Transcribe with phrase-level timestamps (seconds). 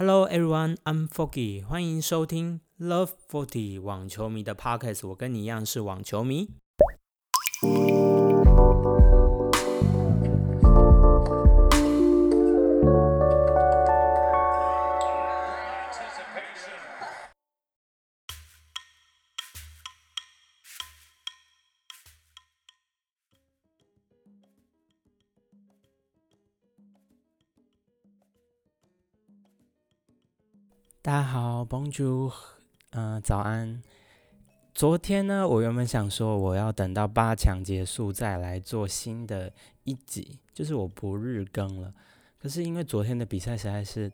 [0.00, 5.08] Hello everyone, I'm Foggy，欢迎收听 Love Forty 网球迷的 Podcast。
[5.08, 6.50] 我跟你一样是网球迷。
[31.08, 32.30] 大家好，Bonjour，
[32.90, 33.82] 嗯，早安。
[34.74, 39.50] 昨天呢，我原本想说我要等到八强结束再来做新的
[39.84, 41.94] 一集，就是我不日更了。
[42.38, 44.12] 可是因为昨天的比赛实在是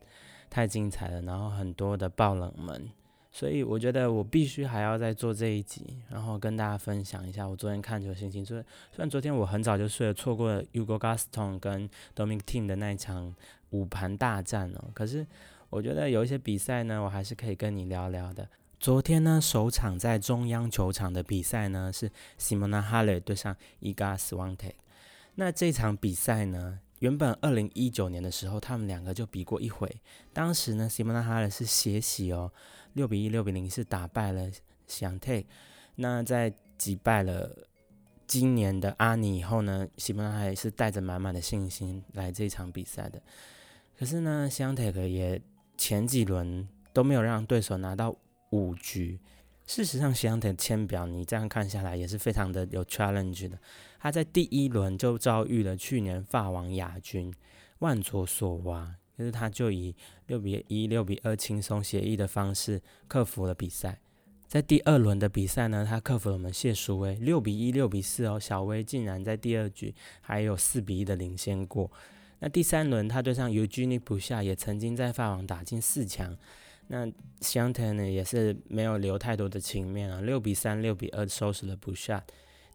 [0.49, 2.89] 太精彩了，然后很多的爆冷门，
[3.33, 8.47] 所以我觉得我必须还要再做这一集，然后跟大家分享一下我昨天看球的心情。
[8.47, 8.57] 虽
[8.93, 13.35] 虽然昨天我很早就睡了，错过了 Ugo Gaston 跟 Dominic Team 的那一场
[13.71, 15.27] 五盘大战哦，可是。
[15.75, 18.49] 我觉得有一些比赛呢，我还是可以跟你聊聊的。
[18.79, 22.09] 昨天呢，首场在中央球场的比赛呢，是
[22.39, 24.75] Simona Halep 对上 Iga Swiatek。
[25.35, 29.93] 那这场比赛呢，原本二零一九年的时候，他们两个就比过一回。
[30.33, 32.53] 当时呢，Simona Halep 是血洗哦，
[32.93, 34.49] 六比一、六比零是打败了
[34.89, 35.47] Swiatek。
[35.97, 37.51] 那在击败了
[38.29, 43.21] 今年的阿尼以后呢，Simona Halep 是带着满满的信心来这场比赛的。
[43.99, 45.43] 可是呢，Swiatek 也
[45.77, 48.15] 前几轮都没有让对手拿到
[48.51, 49.19] 五局。
[49.67, 53.59] 事实上，西洋的签表你这样看下来也是非常的有 challenge 的。
[53.99, 57.33] 他在第一轮就遭遇了去年法王亚军
[57.79, 63.99] 万卓索娃，就是他就以六比一、六比二轻松协议的方式克服了比赛。
[64.47, 71.91] 在第二轮的比赛呢，他克服了我们谢淑薇，六比一、六比四哦，小薇竟然在第二局还有四比一的领先过。
[72.41, 76.37] 那第三轮，他对上 Eugenie 不下，也曾经在法网打进四强。
[76.89, 77.07] 那
[77.41, 82.23] s h a n t e 呢，也是没有留太多的情面啊，六比三、六比二收拾了不下。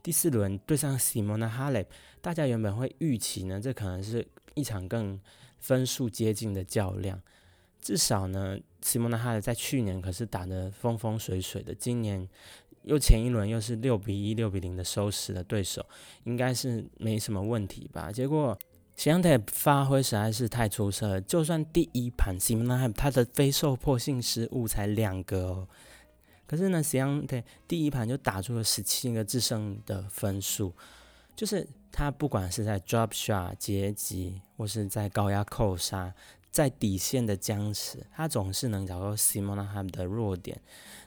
[0.01, 1.85] 第四轮对上 Simona Hale，
[2.19, 4.25] 大家原本会预期呢，这可能是
[4.55, 5.19] 一场更
[5.59, 7.21] 分数接近的较量。
[7.79, 12.27] 至少呢，Simona Hale 在去年可是打得风风水水的，今年
[12.83, 15.85] 又前一轮又是六比一、六比零的收拾了对手，
[16.23, 18.11] 应该是没什么问题吧？
[18.11, 18.57] 结果。
[18.99, 25.67] 西洋泰发挥实在是太出色了，就算第一盘西蒙纳他的非受迫性失误才两个哦，
[26.45, 30.73] 可是呢，西洋泰第一盘就打出了十七个制胜的分数，
[31.33, 36.13] 就是他不管是在 drop shot 截击，或是在高压扣杀，
[36.51, 40.59] 在底线的僵持，他总是能找到西蒙纳他的弱点，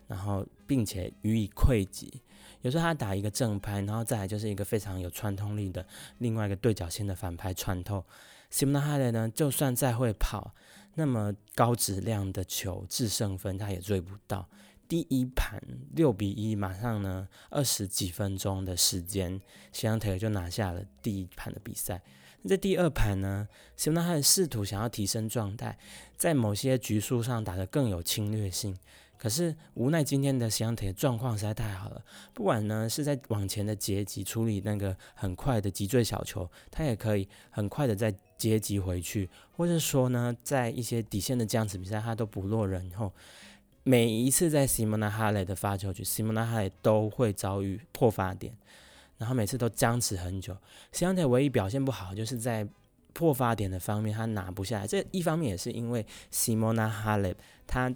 [0.07, 2.23] 然后并且予以溃击。
[2.63, 5.87] 有时候他打一个正拍，然后再来就是一个非常有穿透力的
[6.19, 8.05] 另外一个对角线的反拍穿透。
[8.51, 10.55] Simona Halep 呢，就算再会跑，
[10.95, 14.49] 那么高质量的球制胜分他也追不到。
[14.89, 15.63] 第一盘
[15.95, 19.41] 六比一，马上呢二十几分钟的时间，
[19.73, 22.03] 西洋腿就拿下了第一盘的比赛。
[22.43, 23.49] 那在第二盘呢
[23.79, 25.79] ，Simona Halep 试图想要提升状态，
[26.17, 28.77] 在某些局数上打得更有侵略性。
[29.23, 43.13] 可是无奈今天的西洋铁状况实在太好了，不管呢是在往前的截击处理那个很快的击坠小球，他也可以很快的再截击回去，或者说呢在一些底线的僵持比赛，他都不落人后，
[43.85, 48.53] 每一次在 Simona Halep 的发球局，Simona Halep 都会遭遇破发点，
[49.19, 50.57] 然后每次都僵持很久。
[50.91, 52.67] 西洋铁唯一表现不好就是在
[53.13, 54.87] 破发点的方面，他拿不下来。
[54.89, 57.37] 这一方面也是因为 Simona hale
[57.69, 57.95] 他。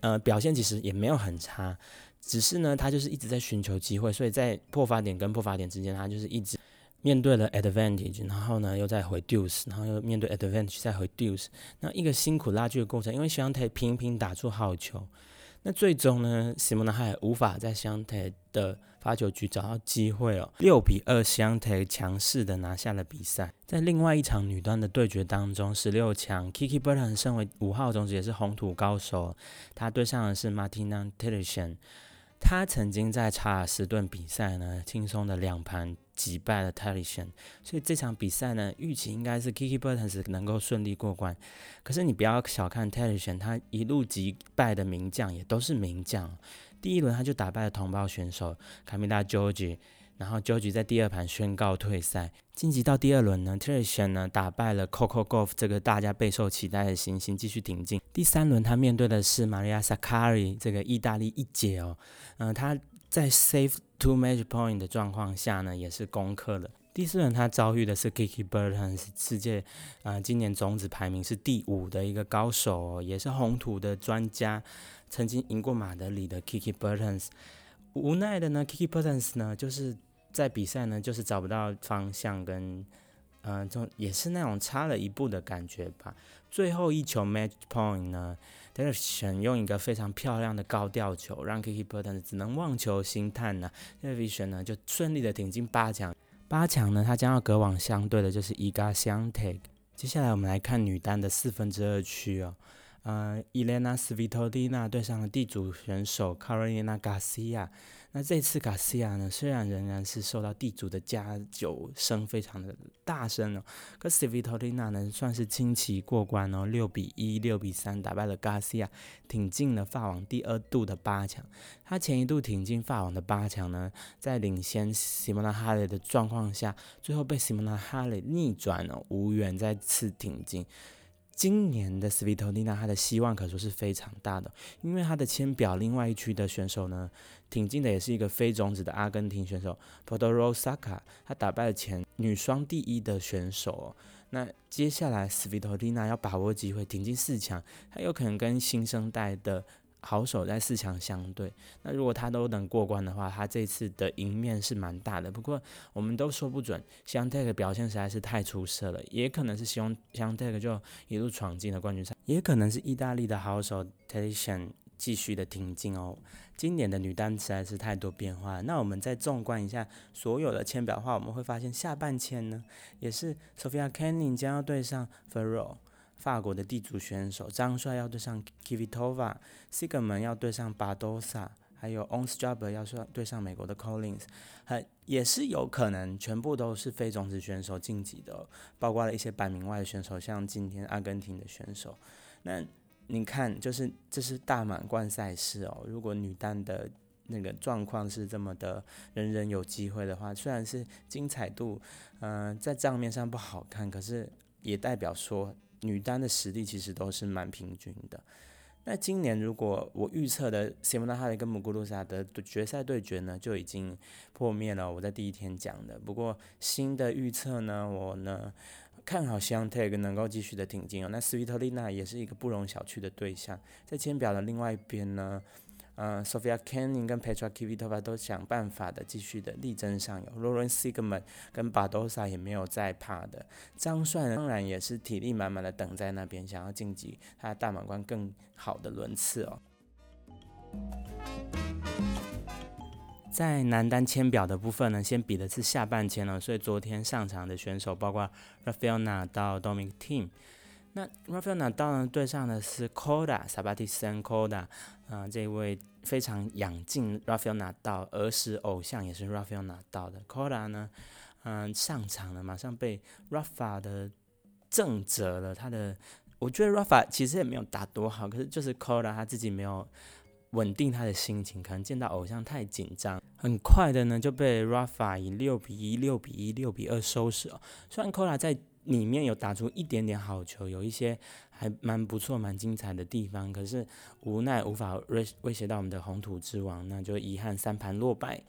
[0.00, 1.76] 呃，表现其实也没有很差，
[2.20, 6.58] 只是呢，他就是一直在寻求机会，所以在破发点跟破发点之间，他就是一直
[7.02, 11.46] 面对了 advantage，然后呢又在回 deuce，然后又面对 advantage 再回 deuce，
[11.80, 15.06] 那一个辛苦拉锯的过程，因为希望他频频打出好球。
[15.68, 23.52] 那最终呢，西蒙娜还无法在香台的发球局找到机会哦，六比二香特强势的拿下了比赛。
[23.66, 29.36] 在另外一场女单的对决当中，十六强 Kiki Burton 身为五号种子，也是红土高手，
[29.74, 31.76] 她对上的是 Martina t e l i s h a n
[32.38, 35.96] 他曾经在查尔斯顿比赛呢，轻松的两盘。
[36.16, 41.36] 击败了 t e l i s h a n 所以这场比赛呢，预期应该是 Kiki Burton 能够顺利过关。
[41.82, 46.34] 可是你不要小看 t e l i s h a n 他一路击败的名将也都是名将。
[46.80, 48.56] 第一轮他就打败了同胞选手
[48.86, 49.76] 卡米拉 George，
[50.16, 52.32] 然后 George 在第二盘宣告退赛。
[52.54, 58.00] 晋级到第二轮呢 t e l i s h a n 呢打败了 Coco Golf 这个大家备受期待的新星，继续挺进。
[58.14, 61.98] 第三轮他面对的是 Maria Sakkari 这个意大利一姐哦，
[62.38, 62.78] 嗯，他
[63.10, 69.62] 在 Save to Match Point 的状况下呢，也是攻克了第四轮他遭遇的是 Kiki Burtons，世界
[70.02, 74.62] 啊今年种子排名是第五的一个高手，哦也是红土的专家，
[75.10, 77.26] 曾经赢过马德里的 Kiki Burtons。
[77.96, 79.96] 无奈的呢，Kiki Burton 呢就是
[80.32, 82.84] 在比赛呢就是找不到方向跟
[83.42, 86.14] 嗯，就也是那种差了一步的感觉吧。
[86.50, 88.36] 最后一球 Match Point 呢
[88.74, 93.70] d e r i 用一个非常漂亮的高吊球，让 Kiki Burton 只能望球兴叹呢
[94.00, 96.14] d e r i 呢就顺利的挺进八强。
[96.48, 99.60] 八强呢，他将要隔网相对的就是伊嘎香 take。
[99.94, 102.54] 接下来我们来看女单的四分之二区哦，
[103.06, 107.70] 呃，伊莲娜斯维托蒂娜对上了地主选手卡罗琳娜加西亚。
[108.10, 112.74] 那这次卡西亚呢，虽然仍然是受到地主的加酒声非常的
[113.04, 113.62] 大声哦，
[114.00, 118.90] 可是维托蒂娜呢算是轻骑过关哦，六比一、六比三打败了卡西亚，
[119.28, 121.46] 挺进了法网第二度的八强。
[121.84, 130.66] 他前一度挺进法网的八强呢，在领先西蒙娜哈雷的状况下，最后被西蒙娜哈雷逆转了，无缘再次挺进。
[131.36, 134.50] 今年的斯维托丽娜，她的希望可说是非常大的，
[134.80, 137.10] 因为她的签表另外一区的选手呢，
[137.50, 143.94] 挺进的也是一个非种子的阿根廷选手 p o d o r o s a k a 她打败了前女双第一的选手。
[144.30, 147.62] 那接下来斯维托丽娜要把握机会挺进四强，
[147.92, 149.64] 她有可能跟新生代的。
[150.00, 151.52] 好手在四强相对，
[151.82, 155.30] 那如果他都能过关的话，他这次的赢面是蛮大的。
[155.30, 155.60] 不过
[155.92, 166.16] 我们都说不准，香泰克表现实在是太出色了，也可能是希望香泰克就一路闯进了冠军赛，也可能是意大利的好手 t a t i a n 继续的挺进哦。
[166.56, 168.62] 今年的女单实在是太多变化。
[168.62, 172.64] 那我们再纵观一下所有的签表的话，我们会发现下半签呢，
[173.00, 175.76] 也是 Sophia Kenning 将要对上 Ferro。
[176.18, 184.22] 法国的地主选手张帅要对上 Kivitova，Sigman 要对上 Badosa，还有 o n s t r a b e r 要说对上美国的 Collins，
[184.64, 188.48] 很也是有可能全部都是非种子选手晋级的，
[188.78, 191.96] 包括了一些百名外的选手，像今天阿根廷的选手。
[192.42, 192.64] 那
[193.08, 196.90] 你看，就是这是大满贯赛事哦，如果女单的
[197.26, 201.80] 那个状况是这么的，人人有机会的话，虽然是精彩度，
[202.20, 204.28] 嗯，在账面上不好看，可是
[204.62, 205.54] 也代表说。
[205.82, 208.22] 女单的实力其实都是蛮平均的。
[208.84, 213.96] 那今年如果我预测的西蒙娜哈雷跟姆古鲁萨的决赛对决呢，就已经
[214.32, 214.92] 破灭了。
[214.92, 215.98] 我在第一天讲的。
[215.98, 218.52] 不过新的预测呢，我呢
[219.04, 221.08] 看好香泰格能够继续的挺进哦。
[221.10, 223.58] 那斯维特利娜也是一个不容小觑的对象。
[223.84, 225.42] 在签表的另外一边呢。
[225.96, 230.30] 嗯，Sophia k e n n i n g 跟 Petra Kvitova 都想办法的，继续的力争上游。
[230.38, 231.22] Lauren Sigmund
[231.52, 233.46] 跟 Badosa 也没有在怕的。
[233.76, 239.58] 张帅当然也是体力满满的等在那边，想要晋级他的大满贯更好的轮次哦。
[243.30, 248.30] 在男单签表的部分呢，先比的是下半签了，所以昨天上场的选手包括
[248.64, 250.28] Rafael Nadal、Dominic Thiem。
[250.96, 254.66] 那 Rafael Nadal 呢对上的是 Koda Sabatis Koda。
[255.10, 260.88] 啊，这位非常仰敬 Rafael Nadal 儿时偶像也是 Rafael Nadal 的 k o r a 呢，
[261.44, 263.00] 嗯，上场了，马上被
[263.30, 264.10] Rafa 的
[264.70, 265.54] 正折了。
[265.54, 265.94] 他的，
[266.38, 269.86] 我觉得 Rafa 其实也没有打多好，可是就是 k o r a 他自己没有
[270.52, 277.60] 稳定他的心情，可能见到偶像太紧张，很快的呢就被 Rafa 以六比一、六比一、六比二收拾了。
[277.90, 281.18] 虽然 k o r a 在里面有打出一点点好球，有一些
[281.50, 283.86] 还蛮不错、蛮精彩的地方，可是
[284.22, 288.42] 无奈无法威威胁到我们的红土之王，那就遗憾三盘落败。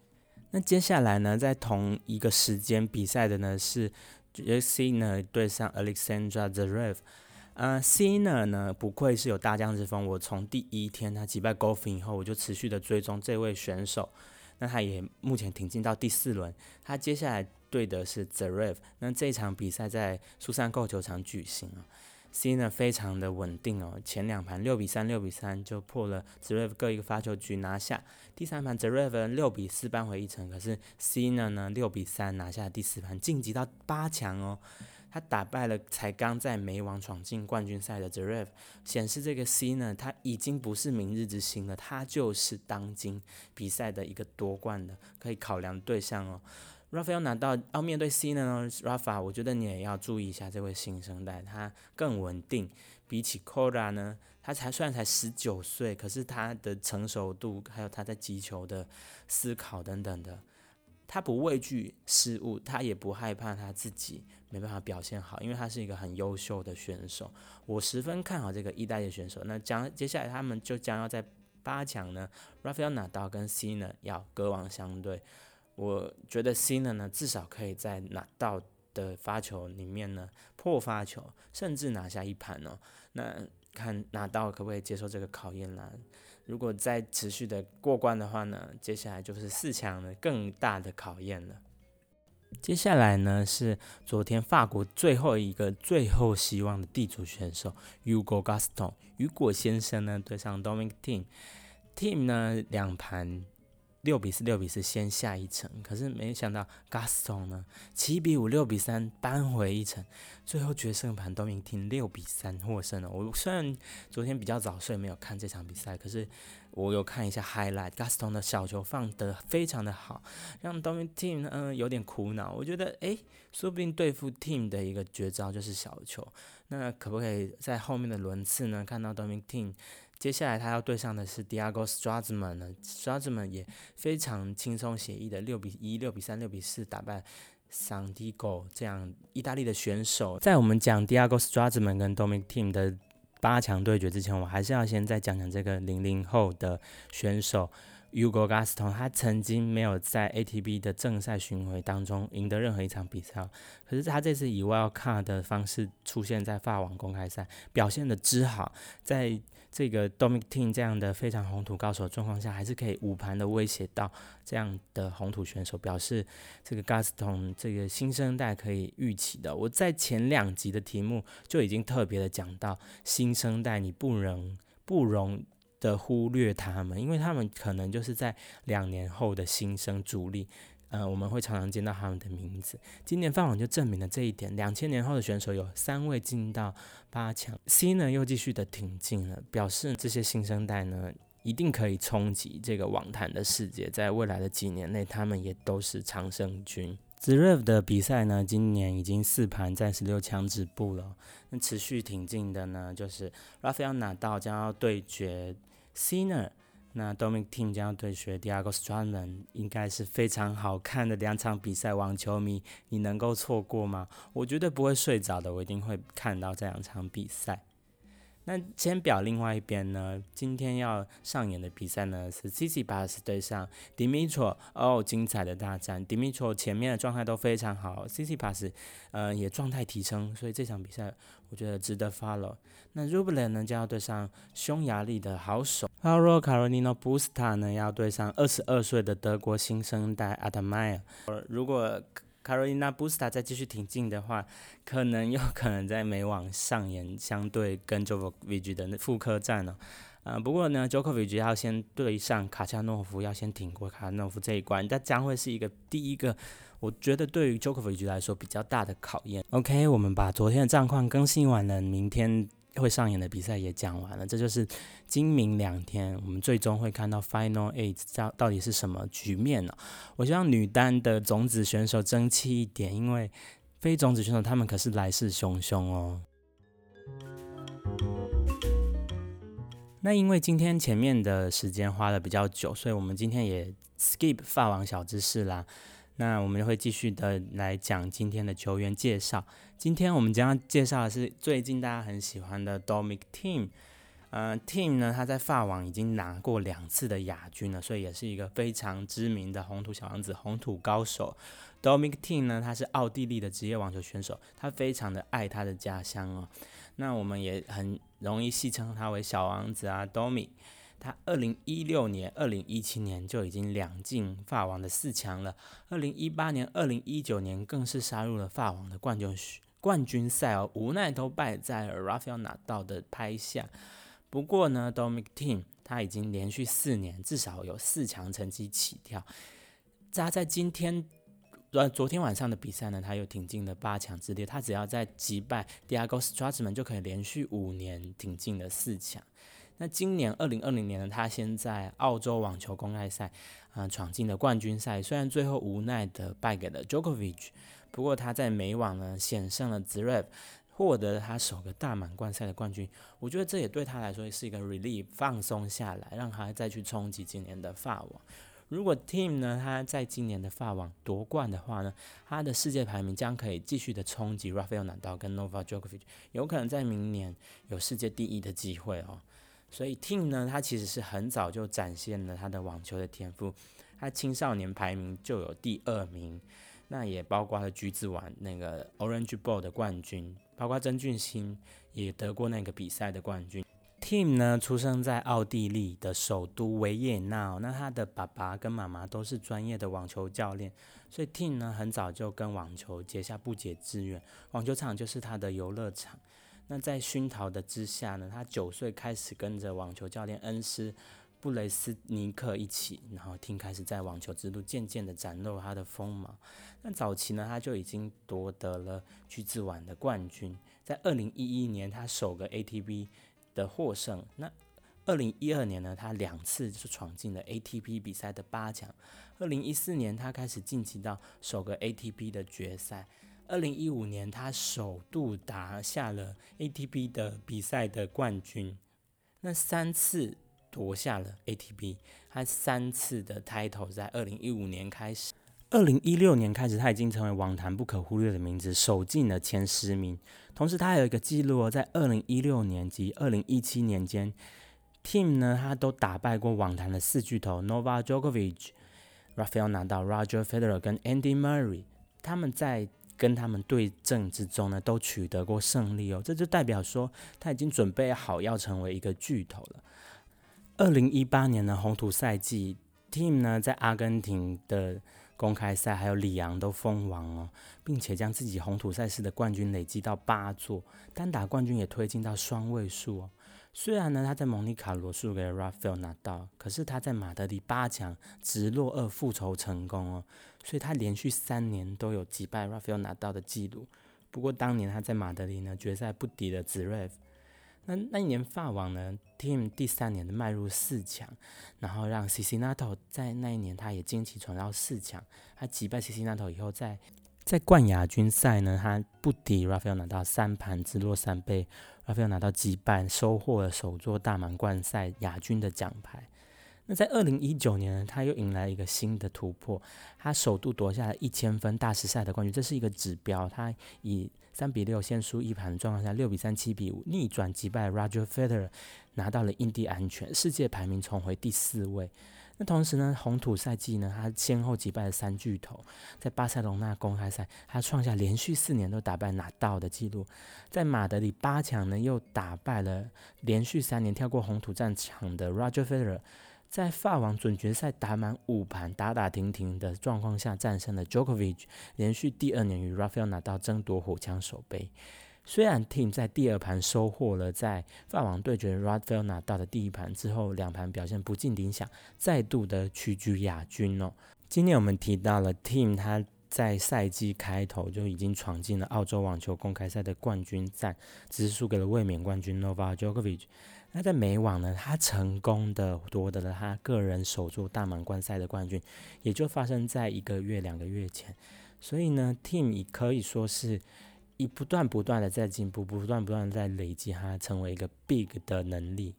[0.51, 3.91] 那接下来呢，在同一个时间比赛的呢是
[4.32, 6.96] j e s i n a 对上 Alexandra Zverev。
[7.56, 14.08] 呃 s i n a 呢不愧是有大将之风，我从第一天他击败 Golfin 以后，我就持续的追踪这位选手。
[14.60, 16.53] 那他也目前挺进到第四轮，
[16.84, 17.48] 他接下来。
[17.69, 21.86] 对的是 Zverev，那这场比赛在苏珊购球场举行啊
[22.31, 28.03] ，C 呢非常的稳定哦，前两盘六比三、六比三就破了 Zverev 各一个发球局拿下，
[28.36, 34.59] 第三盘 Zverev 六比四扳回一城，可是 C 呢呢六比三拿下第四盘晋级到八强哦，
[35.12, 38.47] 他打败了才刚在美网闯进冠军赛的 Zverev，
[38.86, 43.21] 显示这个 C 呢他已经不是明日之星了，他就是当今
[43.53, 46.39] 比赛的一个夺冠的可以考量对象哦。
[46.91, 52.70] Rafael 拿到要面对 C 呢，Rafa，我觉得你也要注意一下这位新生代，他更稳定。
[53.10, 58.86] 比起 Kora 呢，他才虽然才十九岁，可是他的成熟度，还有他在击球的
[59.29, 60.39] 思考等等的，
[61.08, 67.34] 他不畏惧失误，他也不害怕他自己没办法表现好，因为他是一个很优秀的选手。
[67.65, 69.41] 我十分看好这个一代的选手。
[69.46, 71.24] 那将接下来他们就将要在
[71.63, 72.29] 八强呢
[72.63, 75.22] ，Rafael 拿到跟 C 呢要隔王相对。
[75.77, 78.60] 我觉得 C 呢呢至少可以在拿到
[78.96, 82.79] 的发球里面呢破发球，甚至拿下一盘哦。
[83.13, 85.91] 那看拿到可不可以接受这个考验啦？
[86.48, 91.55] 如果再持续的过关的话呢，接下来就是四强的更大的考验了。
[92.60, 103.46] 接下来呢是昨天法国最后一个最后希望的地主选手 Ugo Gaston 雨果先生呢对上 Dominic Team，Team 呢两盘。
[104.08, 110.02] 六比四，六比四先下一城，可是没想到 Gaston 呢，七比五，六比三扳回一城，
[110.46, 113.10] 最后决胜盘都明听六比三获胜了。
[113.10, 113.76] 我虽然
[114.10, 116.26] 昨天比较早睡，没有看这场比赛，可是
[116.72, 120.24] 我有看一下 highlight，Gaston 的小球放得非常的好，
[120.62, 122.54] 让 Dominic Team 嗯有点苦恼。
[122.54, 123.20] 我觉得诶，
[123.52, 126.26] 说不定对付 Team 的一个绝招就是小球，
[126.70, 129.74] 那可不可以在后面的轮次呢看到 Dominic Team？
[130.17, 137.24] 接下来他要对上的是 Diego Strazman 呢，Strazman 也非常轻松写意的六比一、六比三、六比四打败
[137.71, 140.39] Santiago 这样意大利的选手。
[140.39, 142.97] 在我们讲 Diego Strazman 跟 Dominic Team 的
[143.39, 146.79] 八强对决之前，我还是要先再讲讲这个零零后的
[147.12, 147.69] 选手。
[148.13, 153.47] Ugo Gaston，他曾经没有在 ATP 的正赛巡回当中赢得任何一场比赛，
[153.86, 158.71] 可是他这次以 Wild Card 的方式出现在法网公开赛，表现的之好，
[159.03, 159.39] 在
[159.77, 164.12] 这个 Dominic Team 这样的非常红土高手状况下，还是可以五盘的威胁到
[164.43, 166.25] 这样的红土选手，表示
[166.63, 169.55] 这个 Gaston 这个新生代可以预期的。
[169.55, 175.46] 我在前两集的题目就已经特别的讲到，新生代你不能不容。
[175.79, 180.48] 的忽略他们，因为他们可能就是在两年后的新生主力，
[180.89, 182.79] 呃，我们会常常见到他们的名字。
[183.03, 186.74] 今年饭网就证明了这一点，两千年后的选手有三位进到
[187.10, 191.12] 八强，C 呢又继续的挺进了，表示这些新生代呢
[191.44, 196.98] 一定可以冲击这个网坛的世界，在未来的几年内，他们也都是常胜军。
[197.20, 201.15] z r e v 的比赛呢，今年已经四盘在十六强止步了，
[201.50, 205.56] 那持续挺进的呢，就是 Rafael 拿到将要对决。
[205.96, 206.51] Ciner，
[206.94, 211.94] 那 Dominic Team 将要对决 Diego Stradman，应该是非常好看的两场比赛。
[211.94, 214.08] 网球迷，你能够错过吗？
[214.34, 217.63] 我绝对不会睡着的，我一定会看到这两场比赛。
[218.46, 223.67] 那先表另外一边呢，今天要上演的比赛呢是 c c b a s 对上
[223.98, 226.08] Dimitro，哦，精彩的大战。
[226.08, 228.72] Dimitro 前面的状态都非常好 c c b a s
[229.12, 231.13] 呃，也状态提升，所以这场比赛
[231.50, 232.56] 我觉得值得 follow。
[232.94, 241.01] 那 Rublev 呢将要对上匈牙利的好手 a u r o Carolina Busta 呢要对上二十二岁的德国新生代 a d a m a y
[241.25, 242.01] r 如果
[242.44, 244.46] 卡罗琳娜·布斯塔再继续挺进的话，
[244.86, 249.75] 可能有可能在美网上演相对跟 j o k o v i c 的复刻战呢。
[250.24, 256.34] 啊，不过呢 j o k o v i c 要先对上卡恰诺夫，要先挺过卡恰诺夫这一关，这将会是一个第一个，
[256.80, 259.44] 我觉得对于 j o k o v i c 来说比较大的考验。
[259.50, 262.48] OK，我们把昨天的战况更新完了，明天。
[262.79, 264.67] 会上演的比赛也讲完了，这就是
[265.05, 269.74] 今明两天，我们最终会看到 Final Eight 到到底是什么局面呢？
[270.15, 273.31] 我希望女单的种子选手争气一点，因为
[273.79, 276.22] 非种子选手他们可是来势汹汹哦。
[280.01, 285.65] 那因为今天前面的时间花的比较久，所以我们今天也 skip 发王小知识啦。
[286.17, 289.43] 那我们会继续的来讲今天的球员介绍。
[289.77, 293.69] 今天我们将要介绍的是最近大家很喜欢的 Dominic Team。
[294.29, 301.38] 呃，Team 呢，他在法网已经拿过两次的亚军了，所以也是一个非常知名的红土小王子、红土高手。
[301.81, 306.47] Dominic Team 呢，他是奥地利的职业网球选手，他非常的爱他的家乡哦。
[306.97, 310.50] 那我们也很容易戏称他为小王子啊，Domi。
[311.00, 315.56] 他二零一六年、二零一七年就已经两进法网的四强了，
[315.89, 319.36] 二零一八年、二零一九年更是杀入了法网的冠军
[319.80, 323.70] 冠军赛哦，无奈都败在 Rafael 拿到的拍下。
[324.30, 329.25] 不过呢，Dominic Team 他已经连续四年至少有四强成绩起跳。
[330.12, 331.06] 他在今天
[331.72, 334.46] 呃昨天晚上的比赛呢，他又挺进了八强之列。
[334.46, 339.22] 他只要在击败 Diego Strazman 就可以连续五年挺进了四强。
[339.79, 343.31] 那今年二零二零年呢，他先在澳洲网球公开赛，
[343.72, 345.01] 啊，闯进了冠军赛。
[345.01, 347.50] 虽然最后无奈的败给了 Djokovic，
[347.91, 350.25] 不过他在美网呢险胜了 Zverev，
[350.69, 352.89] 获得了他首个大满贯赛的冠军。
[353.19, 358.22] 我觉得这也对他来说是一个 relief，放松下来，让他再去冲击今年的法网。
[358.69, 361.93] 如果 Team 呢他在今年的法网夺冠的话呢，
[362.25, 367.36] 他的世界排名将可以继续的冲击 Rafael Nadal 跟 Novak Djokovic，有可能在明年
[367.69, 369.22] 有世界第一的机会哦。
[369.69, 373.53] 所以 Team 呢，他其实是很早就展现了他的网球的天赋。
[374.00, 376.41] 他青少年排名就有第二名。
[376.89, 381.59] 那也包括了橘子碗那个 Orange Bowl 的冠军，包括曾俊欣
[381.91, 383.65] 也得过那个比赛的冠军。
[384.00, 390.71] Tim 呢，出生在奥地利的首都维也纳，那他的爸爸跟妈妈都是专业的网球教练，
[391.09, 394.21] 所以 Tim 呢很早就跟网球结下不解之缘，
[394.51, 396.17] 网球场就是他的游乐场。
[396.67, 400.93] 那在熏陶的之下呢，他九岁开始跟着网球教练恩师。
[401.39, 406.36] 布雷斯尼克一起，然后听开始在网球之路渐渐的展露他的锋芒。
[406.81, 410.57] 那早期呢，他就已经夺得了橘子碗的冠军。
[410.83, 413.07] 在二零一一年，他首个 ATP
[413.53, 414.25] 的获胜。
[414.36, 414.51] 那
[415.05, 418.93] 二零一二年呢，他两次就闯进了 ATP 比赛的八强。
[419.38, 423.07] 二零一四年，他开始晋级到首个 ATP 的决赛。
[423.48, 428.77] 二零一五年，他首度拿下了 ATP 的比赛的冠军。
[429.42, 430.38] 那三次。
[430.70, 431.96] 夺下了 ATP，
[432.30, 435.34] 他三次的 title 在二零一五年开始，
[435.72, 440.20] 二零一六年开始，他已经成为网坛不可忽略的名字，守进了前十名。
[440.54, 444.32] 同时，他还有一个记录哦，在二零一六年及二零一七年间
[445.04, 448.68] ，Team 呢，他都打败过网坛的四巨头 Nova Djokovic、
[449.36, 451.86] Rafael Nadal、Roger Federer 跟 Andy Murray，
[452.22, 456.21] 他们在跟他们对阵之中呢，都取得过胜利哦。
[456.24, 459.83] 这就代表说，他已经准备好要成为一个巨头了。
[460.77, 462.77] 二零一八年的红土赛季
[463.12, 465.01] ，Team 呢在阿根廷的
[465.36, 467.50] 公开赛还有里昂都封王哦，
[467.83, 470.83] 并且将自己红土赛事的冠军累积到八座，
[471.13, 473.29] 单打冠军也推进到双位数哦。
[473.79, 480.24] 虽然呢他在蒙尼卡罗输给 Rafael 拿到，可是他在马德里八强直落二复仇成功哦，
[480.63, 483.86] 所以他连续三年都有击败 Rafael 拿到的记录。
[484.31, 487.12] 不过当年他在马德里呢决赛不敌了 Zverev。
[487.86, 491.29] 那那一年法网呢，Team 第三年的迈入四强，
[491.79, 495.24] 然后让 c c n a t o 在那一年他也惊奇闯到四强，
[495.55, 496.98] 他击败 c c n a t o 以后，在
[497.48, 501.66] 在冠亚军赛呢，他不敌 Rafael 拿到三盘直落三被
[502.06, 506.27] Rafael 拿到击败，收获了首座大满贯赛亚军的奖牌。
[506.88, 509.82] 那在二零一九年呢，他又迎来一个新的突破，
[510.19, 513.48] 他首度夺下了一千分大师赛的冠军，这是一个指标。
[513.48, 518.67] 他以三比六先输一盘的状况下，六比三、七比五逆转击败 Roger Federer，
[519.13, 522.12] 拿到了印第安全，世界排名重回第四位。
[522.58, 525.80] 那同时呢，红土赛季呢，他先后击败了三巨头，
[526.20, 530.26] 在巴塞隆纳公开赛，他创下连续四年都打败拿到的记录，
[530.70, 533.10] 在马德里八强呢，又打败了
[533.41, 536.20] 连续三年跳过红土战场的 Roger Federer。
[536.70, 541.63] 在法网准决赛打满五盘打打停停的状况下，战胜了 Djokovic，
[541.96, 544.91] 连续第二年与 Rafael 拿到争夺火枪手杯。
[545.49, 554.12] 虽然 Team 在第二盘收获了在法网对决 Rafael 拿到的第一盘之后，两盘表现不尽理想，再度的屈居亚军哦。
[554.49, 560.93] 今天我们提到了 Team，他在赛季开头就已经闯进了澳洲网球公开赛的冠军战，
[561.29, 563.43] 只是输给了卫冕冠军 Nova Djokovic。
[563.93, 568.81] 那在美网呢，他成功的夺得了他个人首座大满贯赛的冠军，
[569.21, 571.33] 也就发生在一个月、两个月前。
[571.79, 573.79] 所以呢，Team 也可以说是
[574.38, 579.15] 以不断不断的在进步，不断不断的在累积他成为一个 Big 的能力。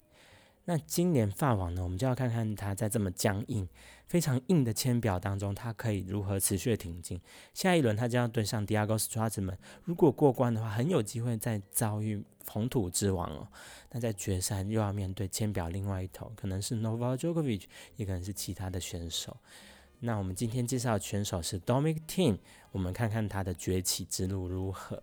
[0.64, 3.66] 那今年法网呢，我们就要看看他在这么僵硬、
[4.06, 7.18] 非常硬的签表当中，他可以如何持续挺进。
[7.54, 13.48] 下一轮他将要对上 Diego s t r a z m a n 如果过关的话，很有机会再遭遇红土之王哦。
[13.92, 17.62] 那在决赛又要面对签表另外一头，可能是 Novak Djokovic，
[17.96, 19.38] 也可能是其他的选手。
[20.00, 22.38] 那我们今天介绍的选手是 Dominic Thiem，
[22.72, 25.02] 我们看看他的崛起之路如何。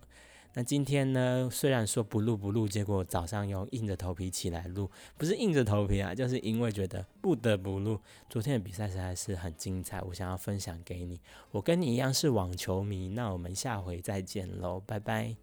[0.54, 8.00] 那今天呢，虽然说不录不录，结果早上又硬着头皮起来录，不是硬着头皮啊，就是因为觉得不得不录。
[8.30, 11.20] 昨天的比赛实在是很精彩，我想要分享给你。
[11.50, 15.36] 我跟你一样是网球迷，那我们下回再见喽，拜拜。